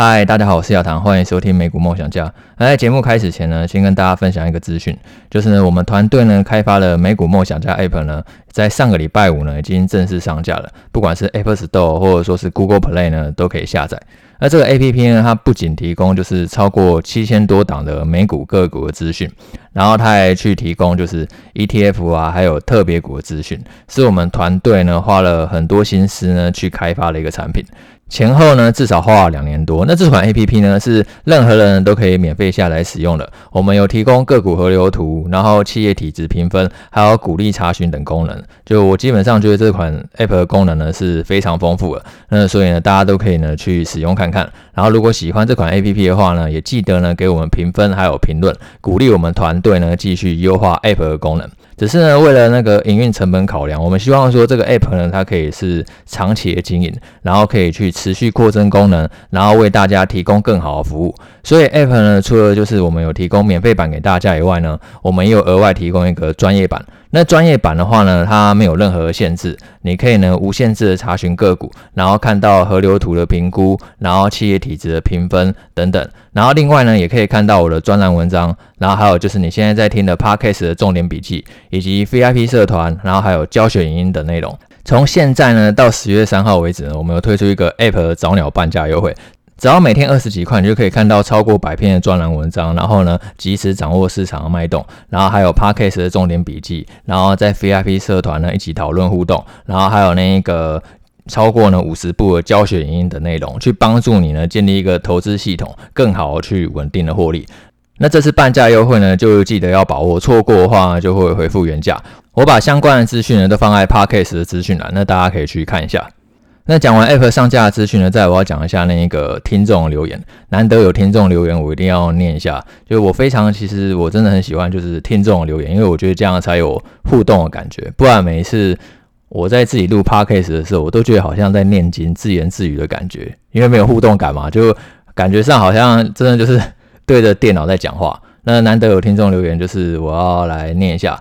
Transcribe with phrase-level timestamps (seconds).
[0.00, 2.32] 嗨，大家好，我是小唐，欢迎收听美股梦想家。
[2.56, 4.96] 那在节目开始前呢，先跟大家分享一个资讯，
[5.28, 8.22] 就是呢，我们团队呢开发了美股梦想家 App 呢，
[8.52, 14.00] 在上个礼拜五呢已经正式上架了，不管是 Apple Store 或者说是 Google Play 呢，都可以下载。
[14.38, 19.28] 那这个 APP 呢，它不仅提供就是超过七千多档的美股个股的资讯，
[19.72, 27.64] 然后它还去提供就是 ETF 啊，还有特别股的资讯，是我们团队呢花了很多心思呢去开发的一个产品。
[28.08, 29.84] 前后呢，至少花了两年多。
[29.86, 33.30] 那这款 APP 呢，是任何人都可以免费下载使用的。
[33.52, 38.42] 我们有提供个股河流图，然后企业体质评分，还有股利查询等功能。
[38.64, 42.04] 就我基本上觉得这款 App 的功能呢是非常丰富的。
[42.30, 44.50] 那所以呢，大家都可以呢去使用看看。
[44.72, 51.46] 然后如果喜欢这款 APP 的话呢，也记得呢给我们评分还有评论，鼓励我们团队呢继续优化 App 的功能。
[51.76, 61.12] 只是呢，为了那个营运成本考量，我们希望说这个 app 呢，它可以是长期的经营，然后可以去持续扩增功能，然后为大家提供更好的服务。
[61.42, 66.80] 所以 app 呢，除了就是我们有提供免费版给大家以外呢，我们也有额外提供一个专业版。
[67.10, 84.56] 那专业版的话呢，它没有任何限制，你可以呢无限制的查询个股，然后看到河流图的评估，然后企业体质的评分等等，然后另外呢也可以看到我的专栏文章，然后还有就是你现在在听的 Podcast 的重点笔记，以及 VIP 社团，然后还有教学影音的内容。
[84.88, 89.14] 从现在呢到十月三号为止呢，我们有推出一个 App 的早鸟半价优惠。
[89.58, 100.82] 只要每天二十几块，你就可以看到超过百篇的专栏文章，然后呢，及时掌握市场的脉动，然后还有 Podcast 的重点笔记，然后在 VIP 社团呢一起讨论互动，然后还有那一个
[101.26, 107.46] 超过呢五十部的教学影音的内容，去帮助你呢建立一个投资系统，更好去稳定的获利。
[108.00, 112.00] 那这次半价优惠呢，就记得要把握，错过的话就会恢复原价。
[112.38, 116.08] 我把相关的资讯呢都放在 Podcast 的资讯栏，那大家可以去看一下。
[116.66, 120.22] 那讲完 App 上架的资讯呢，再我要讲一下那个听众留言。
[120.50, 122.64] 难得有听众留言，我一定要念一下。
[122.88, 127.92] 就我非常，其实我真的很喜欢，就是听众留言，因为我觉得这样才有互动的感觉。
[127.96, 128.78] 不然每一次
[129.30, 134.72] 我在自己录 Podcast 的时候，我都觉得好像在念经、自言自语的感觉，因为没有互动感嘛，就
[135.12, 136.62] 感觉上好像真的就是
[137.04, 138.16] 对着电脑在讲话。
[138.44, 141.20] 那难得有听众留言，就是我要来念一下。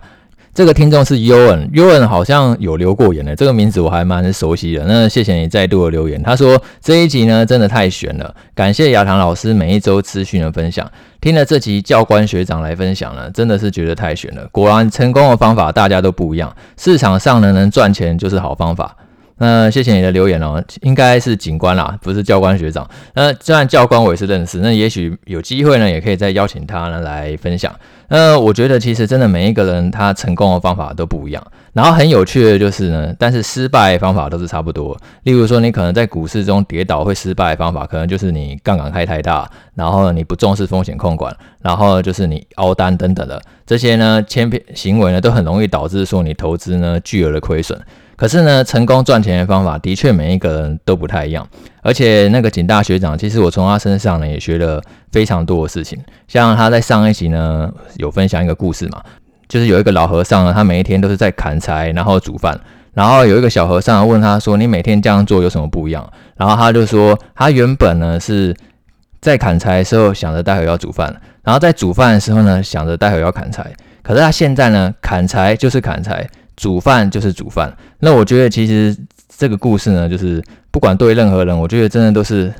[0.58, 4.84] 这个听众是 U N，U N 好像有留过言的，这个名字我还蛮熟悉的。
[4.88, 6.20] 那谢谢你再度的留言。
[6.24, 10.92] 他说这一集呢真的太悬了，感谢亚堂老师每一周资讯的分享。
[11.22, 14.48] 听了这集教官学长来分享呢，真的是觉得太悬了。
[14.52, 18.98] 果然成功的方法大家都不一样，市场上呢能赚钱就是好方法。
[19.40, 22.90] 那谢谢你的留言哦，应该是警官啦，不是教官学长。
[23.14, 27.74] 那虽然教官我也是认识，那也许有机会呢，也可以再邀请他呢来分享。
[28.10, 34.98] 那我觉得其实真的每一个人他成功的方法都不一样，然后很有趣的就是呢，但是失败方法都是差不多。
[35.24, 47.80] 例如说，你可能在股市中跌倒会失败的方法，可能就是你杠杆开太大，然后你不重视风险控管，然后就是你凹单等等的这些呢，千篇行为呢都很容易导致说你投资呢巨额的亏损。
[48.18, 51.48] 可是呢，成功赚钱的方法的确每一个人都不太一样，
[51.84, 56.00] 而且那个景大学长，其实我从他身上呢也学了非常多的事情。
[56.28, 59.04] 像他在上一集呢有分享一个故事嘛，
[59.48, 62.60] 就是有一个老和尚呢，他每一天都是在砍柴，然后煮饭，
[62.96, 68.56] 然后有一个小和尚问他说：“你每天这样做有什么不一样？”然后他就说：“他原本呢是
[69.22, 76.28] 在砍柴的时候想着待会要煮饭，然后在煮饭的时候呢想着待会要砍柴，可是他现在呢砍柴就是砍柴。”
[76.58, 78.98] 煮饭就是煮饭，那我觉得其实
[79.30, 82.52] 这个故事呢，就是不管对任何人，我觉得真的都是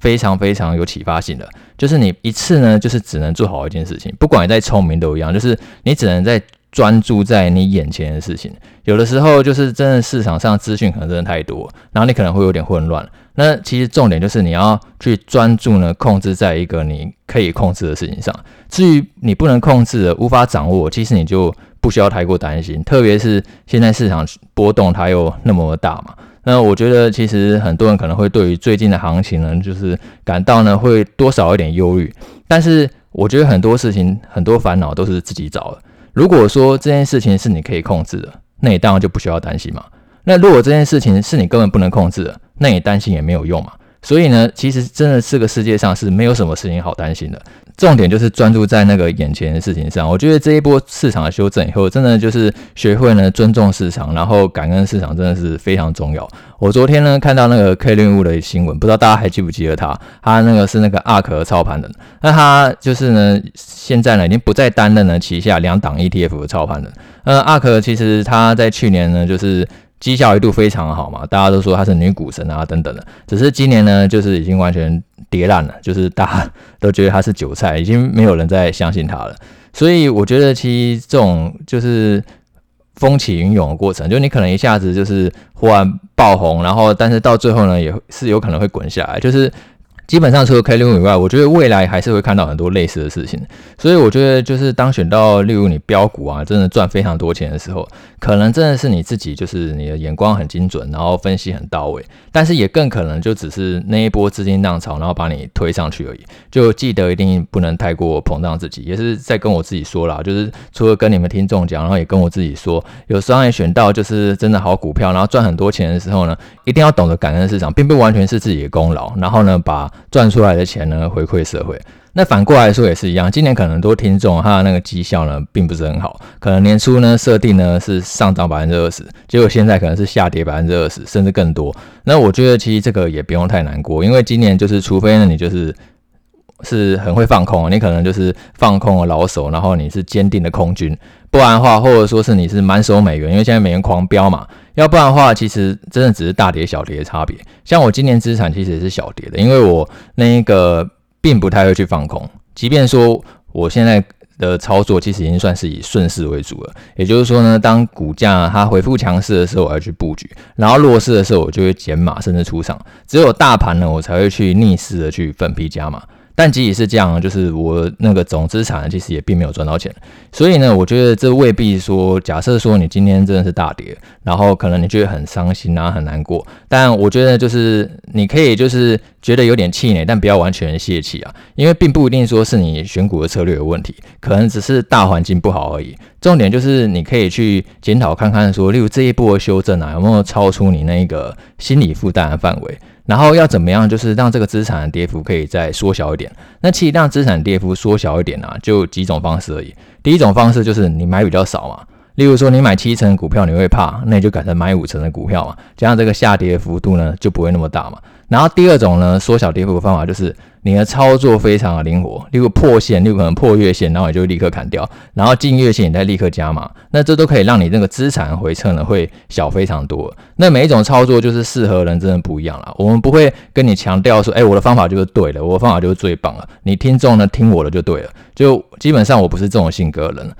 [0.00, 1.48] 非常非常有启发性的。
[1.78, 6.42] 就是你一次呢，就是只能做好一件事情，不管你再聪明都一样，就是你只能在
[6.72, 8.52] 专注在你眼前的事情。
[8.82, 13.08] 有的时候就是真的市场上资讯可能真的太多，然后你可能会有点混乱。
[13.36, 18.34] 那其实重点就是你要去专注呢，控制在一个你可以控制的事情上。
[18.68, 21.54] 至于你不能控制的、无法掌握，其实你就。
[21.86, 26.12] 不需要太过担心，特别是现在市场波动它又那么大嘛。
[26.42, 32.12] 那我觉得其实很多人可能会对于最近的行情呢，就是感到呢会多少有点忧虑。
[32.48, 35.78] 但是我觉得很多事情很多烦恼都是自己找的。
[36.12, 39.84] 如果说这件事情是你可以控制的，那你当然就不需要担心嘛。
[40.24, 43.70] 那如果这件事情是你根本不能控制的，那你担心也没有用嘛。
[44.02, 47.40] 所以呢，其实真的这个世界上是没有什么事情好担心的。
[47.76, 50.08] 重点就是专注在那个眼前的事情上。
[50.08, 56.26] 我觉得这一波市场的修正以后，真的就是学会呢尊重市场，然后感恩市场，真的是非常重要。
[56.58, 59.94] 我昨天呢看到那个 Kevin Wu 的新闻，不知道大家还记不记得他？
[60.22, 66.90] 他那个是那个 ARK 操盘人，那他就是呢现在呢已经不再担任了旗下两档 ETF 的操盘人。
[67.24, 69.68] 呃，ARK 其实他在去年呢就是
[70.00, 73.04] 绩效一度非常好嘛，大家都说她是女股神啊等等的。
[73.26, 79.34] 只是今年呢，就是已经完全跌烂了，就是大家都觉得她是韭菜，已经没有人再相信她了。
[79.72, 82.22] 所以我觉得，其实这种就是
[82.94, 89.52] 风起云涌的过程，就你可能一下子就是忽然爆红，然后但是到最后呢，也是有可能会滚下来，就是。
[90.06, 93.40] 基本上除了 K 六以外，我觉得未来还是会看到很多类似的事情。
[93.78, 97.86] 所以我觉得，就是当选到例如你标股啊，真的赚非常多钱的时候，
[98.20, 102.04] 可能真的是你自己就是你的眼光很精准，然后分析很到位。
[102.30, 106.20] 但是也更可能就只是那一波资金浪潮，然后把你推上去而已。
[106.50, 119.12] 就记得一定不能太过膨胀自己，也是在跟我自己说啦，就是除了跟你们听众讲，然后也跟我自己说，有时候也选到就是真的好股票，然后赚很多钱的时候呢，一定要懂得感恩市场，并不完全是自己的功劳。
[119.16, 121.80] 然后呢，把赚出来的钱呢，回馈社会。
[122.12, 131.76] 那反过来说也是一样，今年可能多听众他的那个绩效呢，并不是很好，可能年初呢设定呢是上涨百分之二十，结果现在可能是下跌百分之二十，甚至更多。
[132.04, 135.74] 那我觉得其实这个也不用太难过，因为今年就是除非呢你就是
[136.62, 140.96] 是很会放空，你可能就是放空的老手，然后你是坚定的空军，
[141.36, 144.48] 不然的话，或者说是你是满手美元，因为现在美元狂飙嘛。
[144.72, 147.36] 要不然的话，其实真的只是大跌小跌的差别。
[147.62, 150.88] 像我今年资产其实也是小跌的，因为我那一个
[151.20, 152.26] 并不太会去放空。
[152.54, 153.22] 即便说
[153.52, 154.02] 我现在
[154.38, 162.80] 的操作其实已经算是以顺势为主了，也就是说呢，当股价它恢复强势的时候，我要去布局；然后弱势的时候，我就会减码甚至出场。
[163.06, 166.02] 只有大盘呢，我才会去逆势的去分批加码。
[166.36, 169.92] 但即使是这样，就是我那个总资产其实也并没有赚到钱，
[170.30, 176.46] 所以呢，我觉得这未必说，假设说你今天真的是大跌，然后可能你觉得很伤心啊，很难过。
[176.68, 185.96] 但我觉得就是你可以就是觉得有点气馁，但不要完全泄气啊，因为并不一定说是你选股的策略有问题，可能只是大环境不好而已。
[186.20, 192.78] 重点就是你可以去检讨看看，说例如这一波的修正啊，有没有超出你那个心理负担的范围。
[193.06, 196.30] 然后要怎么样，就是让这个资产的跌幅可以再缩小一点。
[196.60, 199.74] 那其实让资产跌幅缩小一点啊，就几种方式而已。
[200.02, 201.82] 第一种方式就是你买比较少嘛，
[202.16, 207.98] 例如说你买七成的股票你会怕，那你就改成买五成的股票嘛，加上这个下跌幅度呢就不会那么大嘛。
[208.28, 220.12] 然后第二种呢，缩小跌幅的方法就是你的操作非常的灵活，例如破线，例如可能破月线，然后你就立刻砍掉，然后进月线你再立刻加码，那这都可以让你那个资产回撤呢会小非常多。
[220.34, 230.32] 那每一种操作就是适合人真的不一样啦，我们不会跟你强调说，哎，我的方法就是对的，我的方法就是最棒了，你听众呢听我的就对了，就基本上我不是这种性格的人。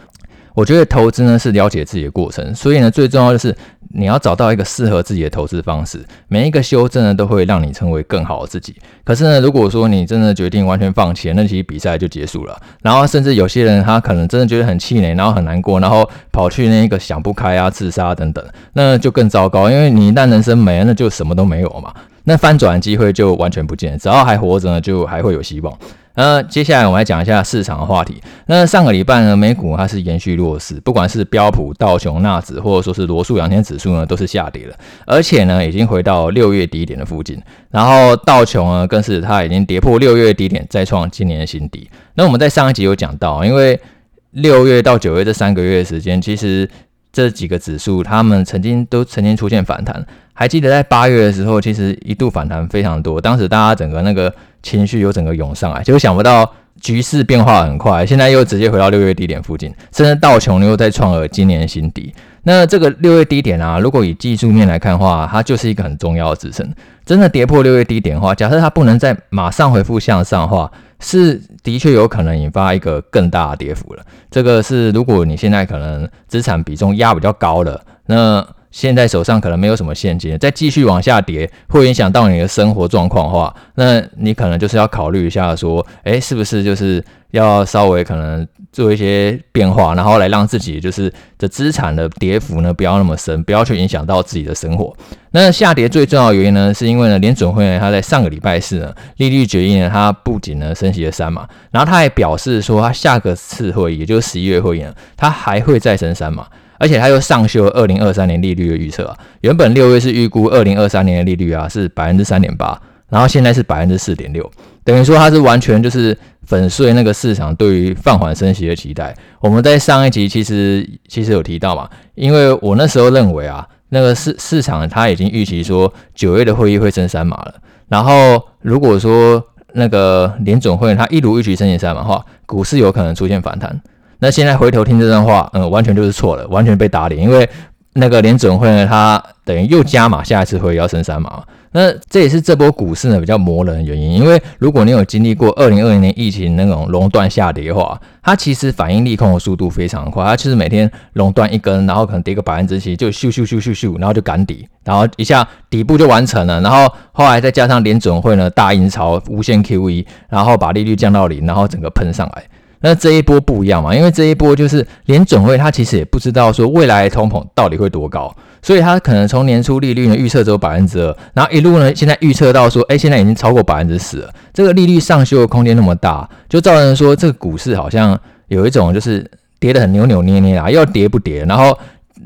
[0.56, 3.54] 我觉得投资呢是了解自己的过程，所以呢最重要的是
[3.94, 6.02] 你要找到一个适合自己的投资方式。
[6.28, 8.74] 每一个修正呢都会让你成为更好的自己。
[9.04, 12.58] 可是呢，如果说你真的决定完全放弃，那其实比赛就结束了。
[12.80, 18.42] 然后甚至有些人他可能真的觉得很气馁，然后很难过，然后跑去那个想不开啊、自杀等等，
[18.72, 19.70] 那就更糟糕。
[19.70, 21.92] 因为你一旦人生没了，那就什么都没有嘛。
[22.24, 23.98] 那翻转机会就完全不见。
[23.98, 25.78] 只要还活着呢，就还会有希望。
[26.16, 28.20] 那接下来我们来讲一下市场的话题。
[28.46, 34.74] 那上个礼拜呢，美股它是延续弱势，不管是标普、道琼、纳指，或者说是罗素两千指数呢，都是下跌了，
[35.06, 37.40] 而且呢，已经回到六月低点的附近。
[37.70, 41.88] 然后道琼呢，更是它已经跌破六月低点，再创今年的新低。
[42.14, 43.78] 那我们在上一集有讲到，因为
[44.30, 46.68] 六月到九月这三个月的时间，其实
[47.16, 50.04] 这几个指数它们曾经都曾经出现反弹。
[50.34, 54.30] 还记得在八月的时候，其实一度反弹非常多，当时大家整个那个
[54.62, 62.12] 情绪又整个涌上来，结果想不到局势变化很快，现在又直接回到六月低点附近，甚至道琼又再创了今年新低。
[62.42, 66.70] 那这个六月低点啊，如果以技术面来看的话，它就是一个很重要的支撑。
[67.06, 74.04] 真的跌破六月低点的话，假设它不能再马上回复向上的话，是的确有可能引发一个更大的跌幅了。
[74.30, 78.46] 这个是如果你现在可能资产比重压比较高了，那。
[78.76, 94.94] 现在手上可能没有什么现金，再继续往下跌，会影响到你的生活状况的话，那你可能就是要考虑一下，说，诶，是不是就是要稍微可能做一些变化，然后来让自己就是的资产的跌幅呢不要那么深，不要去影响到自己的生活。
[95.30, 106.46] 那下跌最重要的原因呢，是因为呢，联准会呢，他在上个礼拜四呢，利率决议呢，它不仅呢升息了三码，然后他还表示说，他下个次会议，也就是十一月会议呢，他还会再升三码。
[106.78, 114.50] 而且他又上修二零二三年利率的预测啊，原本六月是预估二零二三年的利率啊是百分之三点八，然后现在是百分之四点六，
[114.84, 119.14] 等于说它是完全就是粉碎那个市场对于放缓升息的期待。
[119.40, 127.54] 我们在上一集其实其实有提到嘛，因为我那时候认为啊，那个市市场它已经预期说九月的会议会升三码了，
[127.88, 129.42] 然后如果说
[129.72, 133.80] 那个联总会它一如预期升息三码的话，股市有可能出现反弹。
[134.18, 137.22] 那现在回头听这段话，嗯，完全就是错了，完全被打脸。
[137.22, 137.48] 因为
[137.94, 141.42] 那个联准会呢，他等于又加码，下一次会要升三码。
[141.72, 162.44] 那这也是这波股市呢比较磨人的原因，因为如果你有经历过二零二零年疫情那种熔断下跌的话，它其实反应利空的速度非常快，它其实每天熔断一根，然后可能跌个百分之七，就咻咻咻咻咻，然后就赶底，然后一下底部就完成了，然后后来再加上联准会呢大印钞无限 QE，然后把利率降到零，然后整个喷上来。
[162.80, 168.34] 那这一波不一样嘛，因为这一波就是联准会它其实也不知道说未来通膨到底会多高。
[168.62, 174.34] 所以他可能从年初利率呢预测只有百分之二，然后一路呢现在预测到说，哎，现在已经超过百分之十了。
[174.52, 178.18] 这个利率上修的空间那么大，就造成说这个股市好像
[178.48, 179.24] 有一种就是
[179.60, 181.76] 跌得很扭扭捏捏啊，要跌不跌，然后。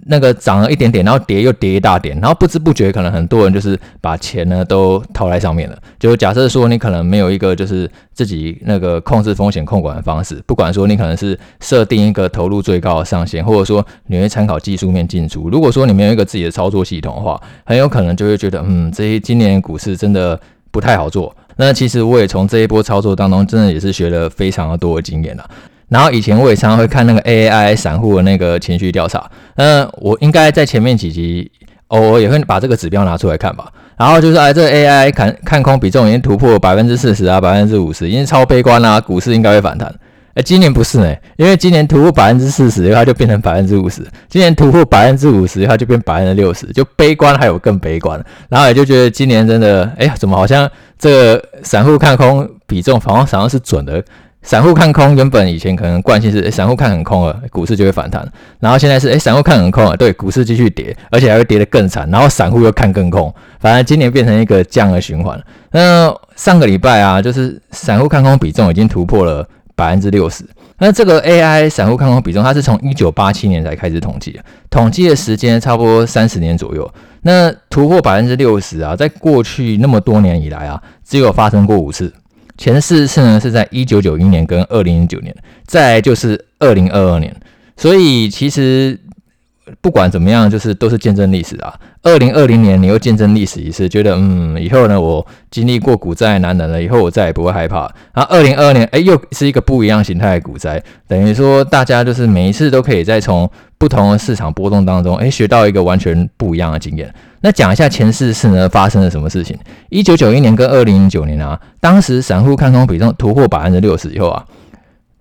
[0.07, 5.78] 那个涨了一点点，然后跌又跌一大点，然后不知不觉可能很多人就是把钱呢都套在上面了。
[5.99, 15.49] 就假设说你可能没有一个就是自己那个控制风险控管的方式，不管说你可能是设定一个投入最高的上限，或者说你会参考技术面进出。
[15.49, 20.38] 如果说你没有一个自己的操作系统的话，很有可能就会觉得，嗯，这些今年股市真的
[20.71, 21.35] 不太好做。
[21.57, 25.50] 那其实我也从这一波操作当中，真的也是学了非常多的经验了。
[25.90, 31.50] 然后以前我也常常会看那个 AI 散户的那个情绪调查，嗯，我应该在前面几集
[31.88, 33.66] 偶尔也会把这个指标拿出来看吧。
[33.99, 39.94] 然后就是哎，这个 AI 看看空比重已经突破百分之四十啊，百分之五十，已经超悲观啦，股市应该会反弹。
[40.35, 48.25] 哎，今年不是呢，因为今年突破百分之四十，它就变成百分之五十；今年突破百分之五十，它就变百分之六十，就悲观还有更悲观。
[48.49, 54.02] 然后也就觉得今年真的，哎呀，怎么好像这散户看空比重好像好像是准的。
[54.42, 58.26] 散户看空，原本以前可能惯性是，诶，散户看很空了，股市就会反弹。
[58.59, 62.09] 然后现在是，诶，散户看很空了，对，股市继续跌，而且还会跌得更惨。
[62.11, 65.38] 然后散户又看更空，反正今年变成一个这样的循环。
[65.73, 70.42] 那上个礼拜啊，就是散户看空比重已经突破了百分之六十。
[70.78, 76.90] 那这个 AI 散户看空比重，它是从一九八七年才开始统计的，统计的时间差不多三十年左右。
[77.23, 82.11] 那突破百分之六十啊，在过去那么多年以来啊，只有发生过五次。
[82.60, 87.34] 前四次呢是在一九九一年跟二零零九年，再就是二零二二年，
[87.74, 89.00] 所以其实
[89.80, 91.74] 不管怎么样，就是都是见证历史啊。
[92.02, 97.80] 二零二零年你又见证历史一次，觉得嗯，以后呢我经历过股灾难忍了，以后我再也不会害怕。
[98.14, 107.12] 然后二零二二年，哎，又是一个不一样形态的股灾，等于说大家就是每一次都可以再从不同的市场波动当中，哎，学到一个完全不一样的经验。
[107.42, 109.58] 那讲一下前四次呢发生了什么事情？
[109.88, 114.44] 一九九一年跟二零零九年啊，当时散户看空比重突破百分之六十以后啊，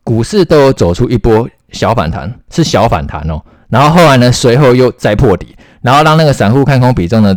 [0.03, 3.41] 股市都有走出一波小反弹，是小反弹哦。
[3.69, 7.35] 然后后来呢，随后又再破底，然后让那个散户看空比重呢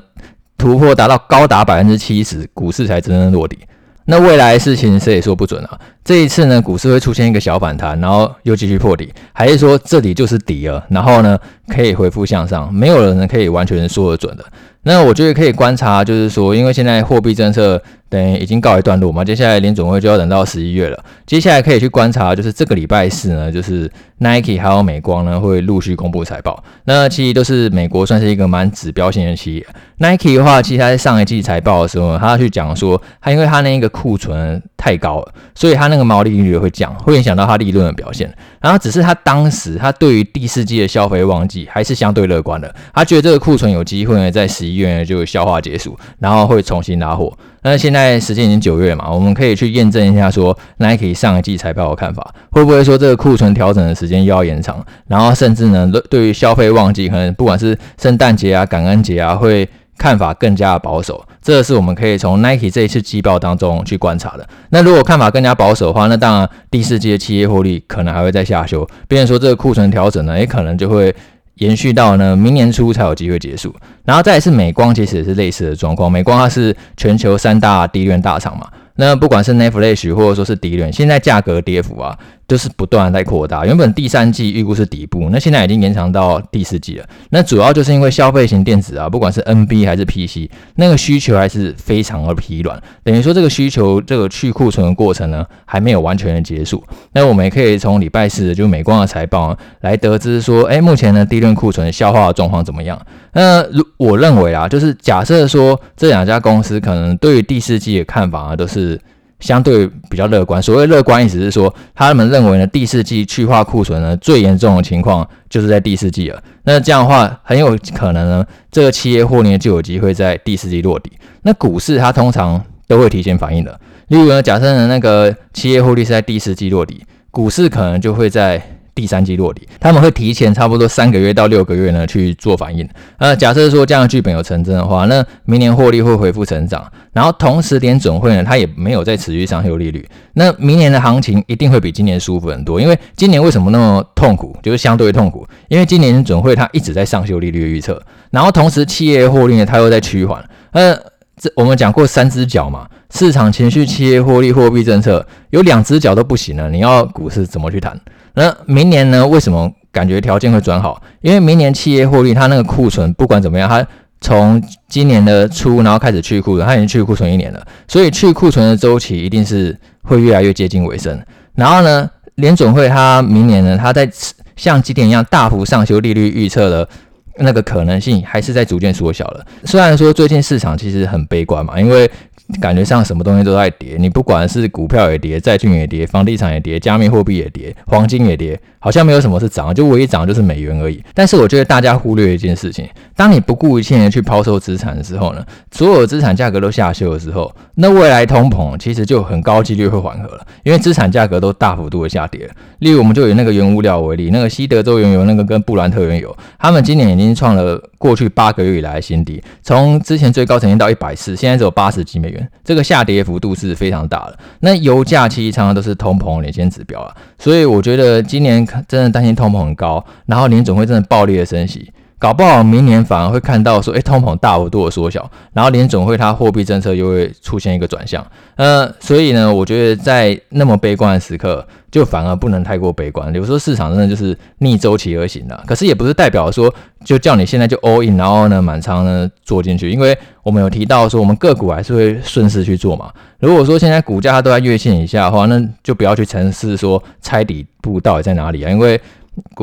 [0.56, 3.58] 突破达到高达百分之七十，股市才真正落底。
[4.04, 5.78] 那未来的事情谁也说不准啊。
[6.04, 12.72] 这一次呢，股市会出现一个小反弹，然后又继续破底，还是说这里就是底了，然后呢可以回复向上？
[12.74, 14.44] 没有人可以完全说得准的。
[14.82, 20.98] 那我觉得可以观察，就是说，因为现在货币政策等于已经告一段落嘛，接下来联总会就要等到十一月了。
[21.24, 23.88] 接下来可以去观察，就是这个礼拜四呢，就是
[24.22, 26.62] Nike 还有美光呢会陆续公布财报。
[26.84, 29.66] 那其实都是美国算是一个蛮指标性的企业。
[29.98, 38.32] Nike 的话，其实他在上一季财报的时候，他去讲说，他因为他那个库存太高了，所以他那个毛利率会降，会影响到他利润的表现。
[38.60, 47.32] 然后只是他当时他对于第四季的消费旺季还是相对乐观的，他觉得这个库存有机会呢在十一月就消化结束，然后会重新拉货。
[47.64, 54.84] 那现在时间已经九月嘛，我们可以去验证一下说 Nike 上一季财报的看法，会不会说这个库存调整的时间又要延长？
[55.06, 59.68] 然后甚至呢，对于消费旺季，可能不管是圣诞节啊、感恩节啊，会。
[59.98, 64.48] 看法更加保守，这是我们可以从 Nike 这一次季报当中去观察的。
[64.70, 68.88] 那如果看法更加保守的话，那当然第四季的企业获利可能还会再下修。
[69.06, 71.14] 变成说这个库存调整呢，也可能就会
[71.56, 73.72] 延续到呢明年初才有机会结束。
[74.04, 76.10] 然后再来是美光，其实也是类似的状况。
[76.10, 78.66] 美光它是全球三大 DRAM 大厂嘛，
[78.96, 82.18] 那不管是 NAND Flash 或者说是 D 融现在价格跌幅啊。
[82.48, 87.06] 就是不断的在扩大，原本第三季预估是底部，那现在已经延长到第四季了。
[87.30, 92.78] 那主要就是因为消费型电子啊，不管是 NB 还是 PC，那个需求还是非常的疲软。
[93.02, 96.82] 等于说这个需求这个去库存的过程呢，还没有完全的结束。
[97.12, 103.00] 那我们也可以从礼拜四就美光的财报来得知说，哎，目前呢低润库存消化的状况怎么样？
[103.32, 109.00] 那如我认为啊，就是假设说这两家公司可能对于第四季的看法啊，都是。
[109.42, 116.42] 相对比较乐观，所谓乐观意思是说，他们认为呢，第四季去化库存呢最严重的情况就是在第四季了。
[116.62, 121.12] 那这样的话，很有可能呢，这个企业获利就有机会在第四季落地。
[121.42, 128.62] 那股市它通常都会提前反应的，例如呢，假设呢那个企业获利是在第四季落地，股市可能就会在
[128.94, 132.86] 第三季落底，他们会提前差不多三个月到六个月呢去做反应。
[133.16, 142.80] 呃，假设说这样的剧本有成真的话，那明年获利会恢复成长，然后同时联准会呢，它也没有再持续上修利率，那明年的行情一定会比今年舒服很多。
[142.80, 150.44] 因为今年为什么那么痛苦，就是相对痛苦，因为今年准会它一直在上修利率预测，然后同时企业获利呢，它又在趋缓。
[150.72, 150.96] 呃，
[151.42, 152.86] 这我们讲过三只脚嘛。
[153.10, 158.00] 市场情绪、企业获利、货币政策，有两只脚都不行了，你要股市怎么去谈？
[158.34, 159.26] 那明年呢？
[159.26, 161.02] 为什么感觉条件会转好？
[161.20, 163.84] 因为明年企业获利，它那个库存不管怎么样，它
[164.20, 171.20] 从今年的初然后开始去库存，它已经去库存一年了，所以去库存的周期一定是会越来越接近尾声。
[171.56, 174.08] 然后呢，联准会它明年呢，它在
[174.54, 176.88] 像今年一样大幅上修利率预测的
[177.42, 179.44] 那个可能性，还是在逐渐缩小了。
[179.64, 182.10] 虽然说最近市场其实很悲观嘛，因为
[182.60, 191.02] 感觉上什么东西都在跌，你不管是股票也跌，债券也跌，房地产也跌，加密货币也跌，黄金也跌，好像没有什么是涨，就唯一涨就是美元而已。
[191.14, 202.50] 但是我觉得大家忽略一件事情，当你不顾一切的去抛售资产的时候呢，所有资产价格都下修的时候，那未来通膨其实就很高几率会缓和了，因为资产价格都大幅度的下跌。
[202.80, 212.50] 例如，我们就以那个原物料为例，那个西德州原油那个跟布兰特原油，他们今年已经创了过去八个月以来的新低，从之前最高曾经到一百四，现在只有八十几美元。
[212.64, 214.38] 这个下跌幅度是非常大的。
[214.60, 221.90] 那油价其实常常都是通膨领先指标啊，所以我觉得今年真的担心通膨很高，然后联总会真的暴力的升息。
[222.22, 228.24] 搞不好明年反而会看到说，诶，通膨大幅度的缩小，然后联总会它货币政策又会出现一个转向。
[228.54, 233.34] 呃，所以呢，我觉得在那么悲观的时刻，就反而不能太过悲观。
[233.34, 236.72] 有时候市场真的就是逆周期而行的，可是也不是代表说
[237.04, 243.10] 就叫你现在就 all in，然后呢满仓呢做进去，因为我们有提到说我们个股还是会顺势去做嘛。
[243.40, 249.00] 如果说现在股价它都在月线以下的话，那就不要去尝试说猜底部到底在哪里啊，因为。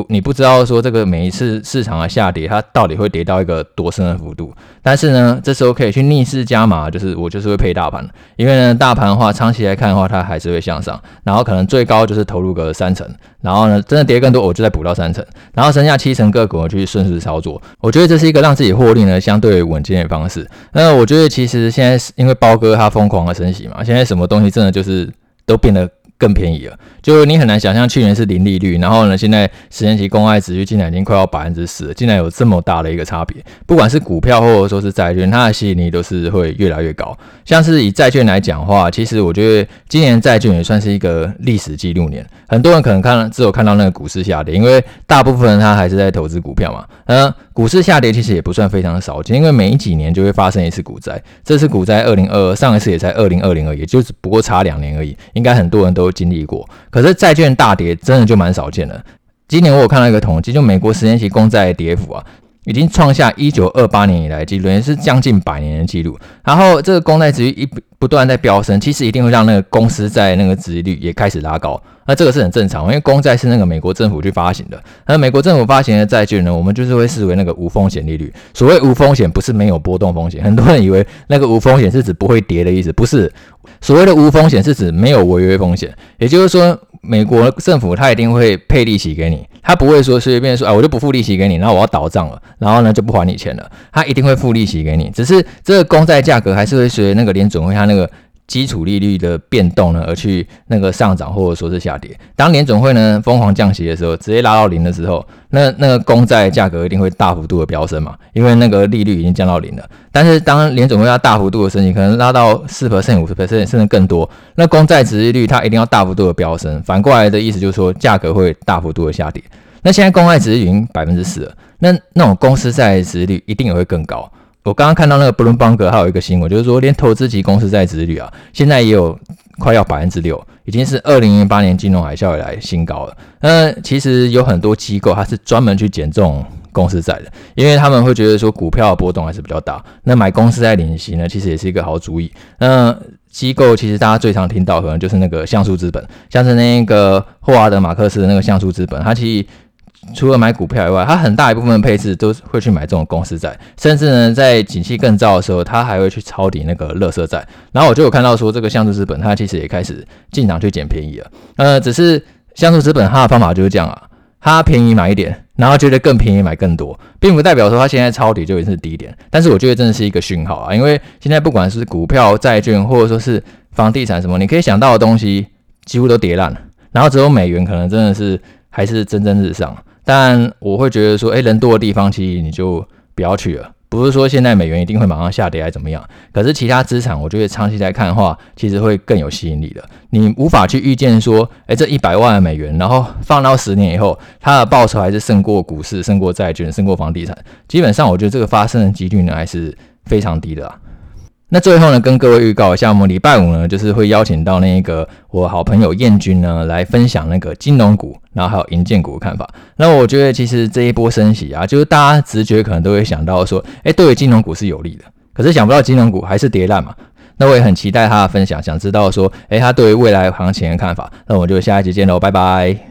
[0.08, 4.52] 你不知道说这个每一次市场的下跌，它到底会跌到一个多深的幅度？
[4.82, 13.08] 但是呢，这时候可以去逆势加码，就是我就是会配大盘，因为呢，大盘的话长期来看的话，它还是会向上，然后可能最高就是投入个三成，
[13.40, 17.62] 然后呢，真的跌更多，我就再补到三成，然后剩下七成个股我去顺势操作。
[17.80, 20.44] 我觉得这是一个让自己获利呢相对稳健的方式。
[20.72, 25.08] 那我觉得其实现在是因为包哥他疯狂的升息嘛，现在什么东西真的就是
[25.46, 25.88] 都变得。
[26.20, 33.42] 更便宜了，就你很难想象去年是零利率，然后呢，现在十年期公债殖利率竟然已经快要百分之十了，竟然有这么大的一个差别。
[33.64, 37.16] 不管是股票或者说是债券，它的吸引力都是会越来越高。
[37.46, 42.24] 像是以债券来讲话，其实我觉得今年债券也算是一个历史记录年。
[42.46, 46.84] 很多人可能看只有看到那个股市下跌，因为大部分人他还是在投资股票嘛。
[47.06, 51.18] 嗯，股市下跌其实也不算非常少见，因为每几年就会发生一次股灾。
[51.42, 55.16] 这次股灾二零二二，上一次也才二零二零而已，就只不过差两年而已。
[55.32, 56.09] 应该很多人都。
[56.12, 59.04] 经历过，可是债券大跌真的就蛮少见了。
[59.48, 62.24] 今年我有看到一个统计，就美国十年期公债跌幅啊，
[62.64, 66.18] 已经创下一九二八年以来记录，也是将近百年的记录。
[66.44, 67.68] 然后这个公债殖利率一
[67.98, 71.80] 不断在飙升，其实一定会让那个公司债那个殖利率也开始拉高。
[72.06, 74.82] 那这个是很正常，因为公债是那个美国政府去发行的。
[75.06, 78.32] 那美国政府发行的债券呢，我们就是会视为那个无风险利率。
[78.52, 80.42] 所谓无风险，不是没有波动风险。
[80.42, 83.30] 很多人以为那个无风险是指不会跌的意思，不是。
[83.80, 98.10] 所谓的无风险是指没有违约风险，也就是说，美国政府他一定会配利息给你，他不会说随便说啊，我就不付利息给你，然后我要倒账了，然后呢就不还你钱了，他一定会付利息给你，只是这个公债价格还是会随那个联准会他那个。
[98.50, 102.10] 基础利率的变动呢，而去那个上涨或者说是下跌。
[102.34, 109.88] 当联准会呢疯狂降息的时候，直接拉到零的时候，那那个公债价格一定会大幅度的飙升嘛，因为那个利率已经降到零了。
[110.10, 116.82] 但是当联准会要大幅度的升息，可能拉到四 percent、五十 percent 甚至更多，那公债殖利率它一定要大幅度的飙升。
[116.82, 119.40] 反过来的意思就是说，价格会大幅度的下跌。
[119.82, 124.28] 那现在公债殖利率已经百分之四了，那那种公司债殖利率一定也会更高。
[124.62, 129.18] 我刚刚看到那个布伦邦格还有一个新闻，就是说连投资级公司债殖率啊，现在也有
[129.58, 133.16] 快要百分之六，已经是二零零八年金融海啸以来新高了。
[133.40, 142.30] 那其实有很多机构它是专门去捡这种公司债的，因为他们会觉得说股票的波动还是比较大，那买公司债领息呢，其实也是一个好主意。
[142.58, 142.94] 那
[143.30, 149.46] 机构其实大家最常听到可能就是那个像素资本，像是那个霍华德马克思的那个像素资本，它其实。
[150.14, 157.46] 除了买股票以外，它很大一部分配置都会去买这种公司债，甚至呢，在景气更糟的时候，它还会去抄底那个垃圾债。
[157.72, 161.30] 然后我就有看到说，这个像素资本它其实也开始进场去捡便宜了。
[161.56, 162.22] 呃，只是
[162.54, 164.02] 像素资本它的方法就是这样啊，
[164.40, 169.16] 它便宜买一点，然后觉得更便宜买更多，并不代表说它现在抄底就已经是低点。
[169.30, 173.42] 但是我觉得真的是一个讯号啊，因为现在不管是股票、债券，或者说是
[173.72, 175.46] 房地产什么，你可以想到的东西
[175.84, 176.58] 几乎都跌烂了，
[176.92, 178.40] 然后只有美元可能真的是。
[178.72, 179.76] 还是蒸蒸日上。
[180.04, 182.84] 但我会觉得说，诶，人多的地方其实你就
[183.14, 183.70] 不要去了。
[183.88, 186.00] 不是说现在美元一定会马上下跌还怎么样，
[186.32, 189.82] 可是其他资产，我觉得长期来看的话，其实会更有吸引力的。
[190.10, 197.36] 你无法去预见说，诶，这一百万美元，然后放到十年以后，它的报酬还是胜过股市、胜过债券、胜过房地产。
[197.66, 200.78] 基本上，我觉得这个发生的几率呢，还是非常低的啊。
[201.52, 209.48] 那最后呢，跟各位预告一下，我们礼拜五呢，就是会邀请到那个我好朋友燕军呢，来分享那个金融股，然后还有银建股的看法。
[209.76, 215.04] 那我觉得其实这一波升息啊，就是大家直觉可能都会想到说，哎，对于金融股是有利的。
[215.32, 216.94] 可是想不到金融股还是跌烂嘛。
[217.36, 221.10] 那我也很期待他的分享，想知道说，哎，他对于未来行情的看法。
[221.26, 222.89] 那我们就下一集见喽，拜拜。